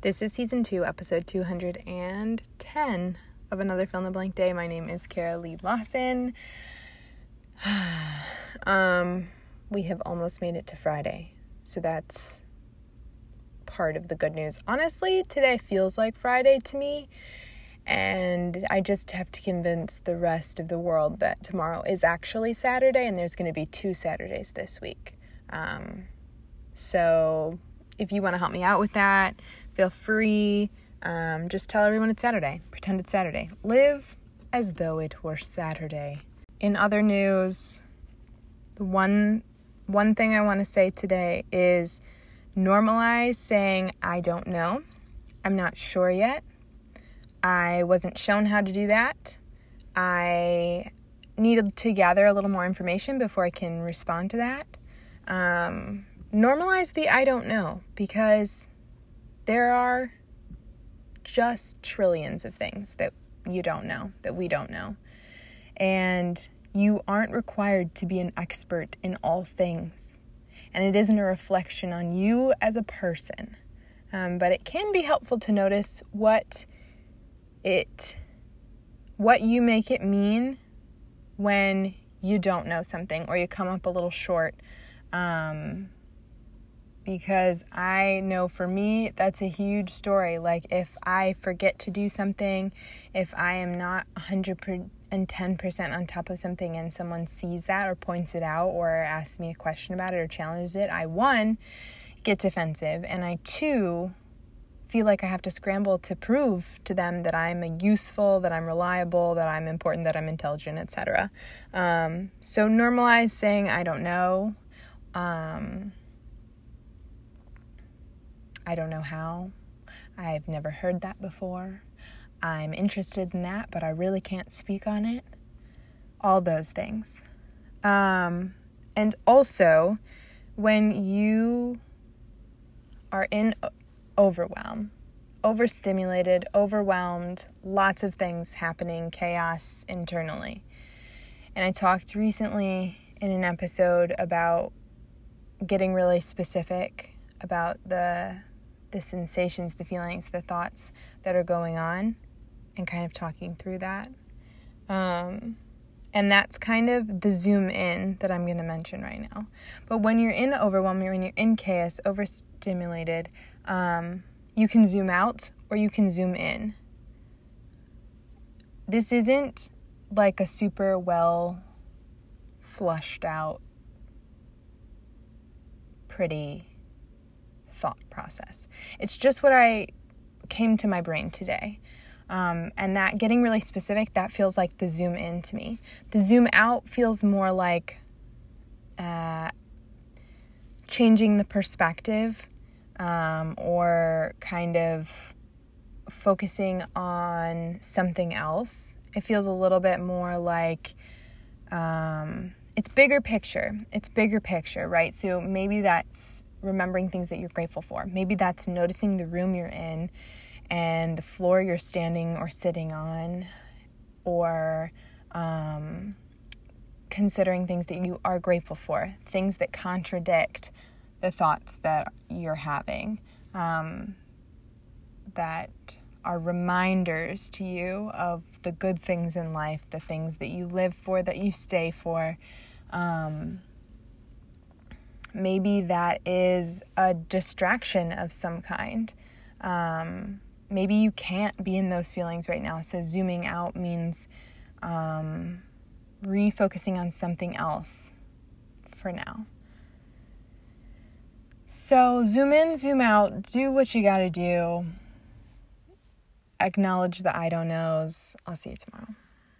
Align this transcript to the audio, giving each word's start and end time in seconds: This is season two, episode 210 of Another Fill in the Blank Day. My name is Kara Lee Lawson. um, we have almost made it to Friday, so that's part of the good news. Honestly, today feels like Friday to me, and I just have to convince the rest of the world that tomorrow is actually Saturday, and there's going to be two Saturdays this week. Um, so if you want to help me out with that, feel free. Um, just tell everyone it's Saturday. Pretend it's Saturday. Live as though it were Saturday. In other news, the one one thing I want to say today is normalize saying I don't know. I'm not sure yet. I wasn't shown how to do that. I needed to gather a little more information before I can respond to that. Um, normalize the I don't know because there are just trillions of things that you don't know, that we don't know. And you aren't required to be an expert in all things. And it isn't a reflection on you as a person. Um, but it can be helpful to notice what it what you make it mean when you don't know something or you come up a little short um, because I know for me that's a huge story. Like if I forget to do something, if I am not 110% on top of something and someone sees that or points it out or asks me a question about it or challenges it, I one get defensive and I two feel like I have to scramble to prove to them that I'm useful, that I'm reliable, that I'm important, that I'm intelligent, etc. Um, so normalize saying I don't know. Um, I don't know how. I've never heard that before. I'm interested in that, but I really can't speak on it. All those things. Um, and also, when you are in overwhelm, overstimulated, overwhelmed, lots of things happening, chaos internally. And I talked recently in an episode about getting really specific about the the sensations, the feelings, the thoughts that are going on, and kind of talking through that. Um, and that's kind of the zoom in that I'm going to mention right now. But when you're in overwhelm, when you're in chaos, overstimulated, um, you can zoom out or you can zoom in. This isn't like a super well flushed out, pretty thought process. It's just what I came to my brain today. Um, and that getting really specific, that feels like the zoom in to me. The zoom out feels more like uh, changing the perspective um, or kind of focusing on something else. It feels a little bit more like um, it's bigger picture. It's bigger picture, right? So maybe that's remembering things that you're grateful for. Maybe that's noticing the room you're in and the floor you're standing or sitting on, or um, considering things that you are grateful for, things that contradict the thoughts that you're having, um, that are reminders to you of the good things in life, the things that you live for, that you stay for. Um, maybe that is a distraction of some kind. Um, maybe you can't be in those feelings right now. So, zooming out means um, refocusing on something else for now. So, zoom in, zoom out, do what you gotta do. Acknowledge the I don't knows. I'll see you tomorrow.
This 0.00 0.22
is 0.22 0.32
season 0.32 0.62
two, 0.62 0.84
episode 0.84 1.26
210 1.26 3.18
of 3.50 3.58
Another 3.58 3.84
Fill 3.84 3.98
in 3.98 4.04
the 4.04 4.12
Blank 4.12 4.36
Day. 4.36 4.52
My 4.52 4.68
name 4.68 4.88
is 4.88 5.08
Kara 5.08 5.36
Lee 5.36 5.56
Lawson. 5.60 6.34
um, 8.64 9.26
we 9.70 9.82
have 9.82 10.00
almost 10.06 10.40
made 10.40 10.54
it 10.54 10.68
to 10.68 10.76
Friday, 10.76 11.32
so 11.64 11.80
that's 11.80 12.42
part 13.66 13.96
of 13.96 14.06
the 14.06 14.14
good 14.14 14.36
news. 14.36 14.60
Honestly, 14.68 15.24
today 15.24 15.58
feels 15.58 15.98
like 15.98 16.14
Friday 16.14 16.60
to 16.62 16.76
me, 16.76 17.08
and 17.84 18.68
I 18.70 18.80
just 18.80 19.10
have 19.10 19.32
to 19.32 19.42
convince 19.42 19.98
the 19.98 20.14
rest 20.14 20.60
of 20.60 20.68
the 20.68 20.78
world 20.78 21.18
that 21.18 21.42
tomorrow 21.42 21.82
is 21.82 22.04
actually 22.04 22.54
Saturday, 22.54 23.04
and 23.04 23.18
there's 23.18 23.34
going 23.34 23.52
to 23.52 23.52
be 23.52 23.66
two 23.66 23.94
Saturdays 23.94 24.52
this 24.52 24.80
week. 24.80 25.14
Um, 25.50 26.04
so 26.76 27.58
if 27.98 28.12
you 28.12 28.22
want 28.22 28.34
to 28.34 28.38
help 28.38 28.52
me 28.52 28.62
out 28.62 28.80
with 28.80 28.92
that, 28.92 29.40
feel 29.74 29.90
free. 29.90 30.70
Um, 31.02 31.48
just 31.48 31.68
tell 31.68 31.84
everyone 31.84 32.10
it's 32.10 32.22
Saturday. 32.22 32.60
Pretend 32.70 33.00
it's 33.00 33.12
Saturday. 33.12 33.50
Live 33.62 34.16
as 34.52 34.74
though 34.74 34.98
it 34.98 35.22
were 35.22 35.36
Saturday. 35.36 36.22
In 36.60 36.76
other 36.76 37.02
news, 37.02 37.82
the 38.76 38.84
one 38.84 39.42
one 39.86 40.14
thing 40.14 40.34
I 40.34 40.42
want 40.42 40.60
to 40.60 40.64
say 40.64 40.90
today 40.90 41.44
is 41.50 42.00
normalize 42.56 43.36
saying 43.36 43.92
I 44.02 44.20
don't 44.20 44.46
know. 44.46 44.82
I'm 45.44 45.56
not 45.56 45.76
sure 45.76 46.10
yet. 46.10 46.42
I 47.42 47.84
wasn't 47.84 48.18
shown 48.18 48.46
how 48.46 48.60
to 48.60 48.72
do 48.72 48.86
that. 48.88 49.36
I 49.94 50.90
needed 51.36 51.76
to 51.76 51.92
gather 51.92 52.26
a 52.26 52.32
little 52.32 52.50
more 52.50 52.66
information 52.66 53.18
before 53.18 53.44
I 53.44 53.50
can 53.50 53.80
respond 53.80 54.30
to 54.32 54.36
that. 54.38 54.66
Um, 55.28 56.06
normalize 56.32 56.92
the 56.92 57.08
I 57.08 57.24
don't 57.24 57.46
know 57.46 57.80
because 57.94 58.68
there 59.46 59.72
are 59.72 60.12
just 61.24 61.82
trillions 61.82 62.44
of 62.44 62.54
things 62.54 62.94
that 62.94 63.12
you 63.46 63.62
don't 63.62 63.86
know, 63.86 64.12
that 64.22 64.34
we 64.34 64.48
don't 64.48 64.70
know. 64.70 64.96
And 65.76 66.48
you 66.74 67.02
aren't 67.08 67.32
required 67.32 67.94
to 67.96 68.06
be 68.06 68.18
an 68.20 68.32
expert 68.36 68.96
in 69.02 69.16
all 69.22 69.44
things. 69.44 70.18
And 70.74 70.84
it 70.84 70.98
isn't 70.98 71.18
a 71.18 71.24
reflection 71.24 71.92
on 71.92 72.12
you 72.12 72.52
as 72.60 72.76
a 72.76 72.82
person. 72.82 73.56
Um, 74.12 74.38
but 74.38 74.52
it 74.52 74.64
can 74.64 74.92
be 74.92 75.02
helpful 75.02 75.38
to 75.40 75.52
notice 75.52 76.02
what 76.12 76.66
it 77.64 78.16
what 79.16 79.40
you 79.40 79.60
make 79.60 79.90
it 79.90 80.02
mean 80.02 80.56
when 81.36 81.94
you 82.20 82.38
don't 82.38 82.66
know 82.66 82.82
something 82.82 83.24
or 83.28 83.36
you 83.36 83.48
come 83.48 83.66
up 83.66 83.84
a 83.84 83.90
little 83.90 84.10
short 84.10 84.54
um, 85.12 85.88
because 87.08 87.64
I 87.72 88.20
know 88.22 88.48
for 88.48 88.68
me 88.68 89.12
that's 89.16 89.40
a 89.40 89.48
huge 89.48 89.88
story. 89.88 90.36
Like 90.36 90.66
if 90.70 90.94
I 91.02 91.36
forget 91.40 91.78
to 91.80 91.90
do 91.90 92.10
something, 92.10 92.70
if 93.14 93.32
I 93.34 93.54
am 93.54 93.72
not 93.72 94.06
110% 94.18 95.96
on 95.96 96.06
top 96.06 96.28
of 96.28 96.38
something 96.38 96.76
and 96.76 96.92
someone 96.92 97.26
sees 97.26 97.64
that 97.64 97.88
or 97.88 97.94
points 97.94 98.34
it 98.34 98.42
out 98.42 98.68
or 98.68 98.90
asks 98.90 99.40
me 99.40 99.50
a 99.50 99.54
question 99.54 99.94
about 99.94 100.12
it 100.12 100.18
or 100.18 100.26
challenges 100.26 100.76
it, 100.76 100.90
I 100.90 101.06
one 101.06 101.56
get 102.24 102.40
defensive 102.40 103.04
and 103.04 103.24
I 103.24 103.38
two 103.42 104.12
feel 104.88 105.06
like 105.06 105.24
I 105.24 105.28
have 105.28 105.40
to 105.42 105.50
scramble 105.50 105.98
to 106.00 106.14
prove 106.14 106.78
to 106.84 106.92
them 106.92 107.22
that 107.22 107.34
I'm 107.34 107.78
useful, 107.80 108.40
that 108.40 108.52
I'm 108.52 108.66
reliable, 108.66 109.34
that 109.34 109.48
I'm 109.48 109.66
important, 109.66 110.04
that 110.04 110.16
I'm 110.16 110.28
intelligent, 110.28 110.76
etc. 110.76 111.30
Um, 111.72 112.32
so 112.42 112.68
normalize 112.68 113.30
saying 113.30 113.70
I 113.70 113.82
don't 113.82 114.02
know. 114.02 114.54
Um, 115.14 115.92
I 118.68 118.74
don't 118.74 118.90
know 118.90 119.00
how. 119.00 119.50
I've 120.18 120.46
never 120.46 120.70
heard 120.70 121.00
that 121.00 121.22
before. 121.22 121.80
I'm 122.42 122.74
interested 122.74 123.32
in 123.32 123.40
that, 123.40 123.70
but 123.70 123.82
I 123.82 123.88
really 123.88 124.20
can't 124.20 124.52
speak 124.52 124.86
on 124.86 125.06
it. 125.06 125.24
All 126.20 126.42
those 126.42 126.70
things. 126.70 127.24
Um, 127.82 128.54
and 128.94 129.14
also, 129.26 129.96
when 130.56 131.02
you 131.02 131.80
are 133.10 133.26
in 133.30 133.54
overwhelm, 134.18 134.90
overstimulated, 135.42 136.44
overwhelmed, 136.54 137.46
lots 137.64 138.02
of 138.02 138.16
things 138.16 138.52
happening, 138.52 139.10
chaos 139.10 139.86
internally. 139.88 140.62
And 141.56 141.64
I 141.64 141.70
talked 141.70 142.14
recently 142.14 142.98
in 143.18 143.30
an 143.30 143.44
episode 143.44 144.14
about 144.18 144.72
getting 145.66 145.94
really 145.94 146.20
specific 146.20 147.14
about 147.40 147.78
the 147.86 148.42
the 148.90 149.00
sensations, 149.00 149.74
the 149.74 149.84
feelings, 149.84 150.30
the 150.30 150.40
thoughts 150.40 150.92
that 151.22 151.36
are 151.36 151.44
going 151.44 151.76
on, 151.76 152.16
and 152.76 152.86
kind 152.86 153.04
of 153.04 153.12
talking 153.12 153.56
through 153.56 153.78
that. 153.78 154.10
Um, 154.88 155.56
and 156.14 156.32
that's 156.32 156.56
kind 156.56 156.88
of 156.88 157.20
the 157.20 157.30
zoom 157.30 157.68
in 157.68 158.16
that 158.20 158.30
I'm 158.30 158.46
going 158.46 158.56
to 158.56 158.64
mention 158.64 159.02
right 159.02 159.28
now. 159.30 159.46
But 159.86 159.98
when 159.98 160.18
you're 160.18 160.32
in 160.32 160.54
overwhelm, 160.54 161.00
when 161.00 161.22
you're 161.22 161.32
in 161.36 161.56
chaos, 161.56 162.00
overstimulated, 162.06 163.28
um, 163.66 164.22
you 164.54 164.68
can 164.68 164.88
zoom 164.88 165.10
out 165.10 165.50
or 165.70 165.76
you 165.76 165.90
can 165.90 166.10
zoom 166.10 166.34
in. 166.34 166.74
This 168.86 169.12
isn't 169.12 169.70
like 170.10 170.40
a 170.40 170.46
super 170.46 170.98
well 170.98 171.62
flushed 172.58 173.24
out, 173.24 173.60
pretty 176.08 176.64
thought 177.78 177.98
process. 178.10 178.68
It's 178.98 179.16
just 179.16 179.42
what 179.42 179.52
I 179.52 179.88
came 180.48 180.76
to 180.78 180.88
my 180.88 181.00
brain 181.00 181.30
today. 181.30 181.80
Um, 182.30 182.72
and 182.76 182.96
that 182.96 183.16
getting 183.16 183.42
really 183.42 183.60
specific, 183.60 184.12
that 184.14 184.30
feels 184.30 184.58
like 184.58 184.76
the 184.78 184.88
zoom 184.88 185.14
in 185.14 185.40
to 185.42 185.56
me. 185.56 185.80
The 186.10 186.20
zoom 186.20 186.48
out 186.52 186.88
feels 186.88 187.24
more 187.24 187.52
like 187.52 187.98
uh, 188.98 189.50
changing 190.86 191.38
the 191.38 191.44
perspective 191.44 192.48
um, 192.98 193.54
or 193.56 194.34
kind 194.40 194.76
of 194.76 195.10
focusing 196.10 196.82
on 196.96 197.78
something 197.80 198.34
else. 198.34 198.96
It 199.14 199.24
feels 199.24 199.46
a 199.46 199.52
little 199.52 199.80
bit 199.80 200.00
more 200.00 200.36
like 200.36 200.94
um, 201.70 202.54
it's 202.76 202.88
bigger 202.88 203.20
picture. 203.20 203.74
It's 203.92 204.08
bigger 204.08 204.40
picture, 204.40 204.88
right? 204.88 205.14
So 205.14 205.40
maybe 205.40 205.80
that's 205.80 206.44
remembering 206.62 207.08
things 207.08 207.28
that 207.28 207.38
you're 207.38 207.48
grateful 207.50 207.82
for. 207.82 208.06
Maybe 208.06 208.34
that's 208.34 208.66
noticing 208.66 209.16
the 209.16 209.26
room 209.26 209.54
you're 209.54 209.68
in 209.68 210.10
and 210.70 211.16
the 211.16 211.22
floor 211.22 211.62
you're 211.62 211.78
standing 211.78 212.36
or 212.36 212.48
sitting 212.48 212.92
on, 212.92 213.46
or 214.24 214.92
um, 215.32 216.14
considering 217.10 217.66
things 217.66 217.86
that 217.86 218.04
you 218.04 218.20
are 218.24 218.38
grateful 218.38 218.76
for, 218.76 219.14
things 219.24 219.56
that 219.58 219.72
contradict 219.72 220.70
the 221.20 221.30
thoughts 221.30 221.78
that 221.82 222.12
you're 222.30 222.54
having, 222.54 223.20
um, 223.54 224.14
that 225.34 225.70
are 226.24 226.38
reminders 226.38 227.48
to 227.48 227.64
you 227.64 228.10
of 228.14 228.42
the 228.62 228.72
good 228.72 229.00
things 229.00 229.36
in 229.36 229.52
life, 229.52 229.80
the 229.90 230.00
things 230.00 230.36
that 230.36 230.48
you 230.48 230.66
live 230.66 230.94
for, 230.94 231.22
that 231.22 231.38
you 231.38 231.50
stay 231.50 231.90
for. 231.90 232.36
Um, 232.90 233.60
maybe 235.34 235.80
that 235.82 236.20
is 236.26 236.82
a 236.96 237.14
distraction 237.14 238.12
of 238.12 238.32
some 238.32 238.60
kind. 238.62 239.12
Um, 239.60 240.40
maybe 240.70 240.94
you 240.94 241.10
can't 241.12 241.62
be 241.62 241.76
in 241.76 241.90
those 241.90 242.10
feelings 242.10 242.48
right 242.48 242.62
now. 242.62 242.80
So, 242.80 243.02
zooming 243.02 243.46
out 243.46 243.76
means 243.76 244.28
um, 244.82 245.62
refocusing 246.24 246.96
on 246.96 247.10
something 247.10 247.56
else 247.56 248.12
for 248.96 249.12
now. 249.12 249.46
So, 251.66 252.24
zoom 252.24 252.52
in, 252.52 252.76
zoom 252.76 253.00
out, 253.00 253.42
do 253.42 253.70
what 253.70 253.94
you 253.94 254.02
gotta 254.02 254.30
do. 254.30 254.86
Acknowledge 256.60 257.18
the 257.20 257.36
I 257.36 257.48
don't 257.48 257.68
knows. 257.68 258.34
I'll 258.46 258.56
see 258.56 258.70
you 258.70 258.76
tomorrow. 258.76 259.14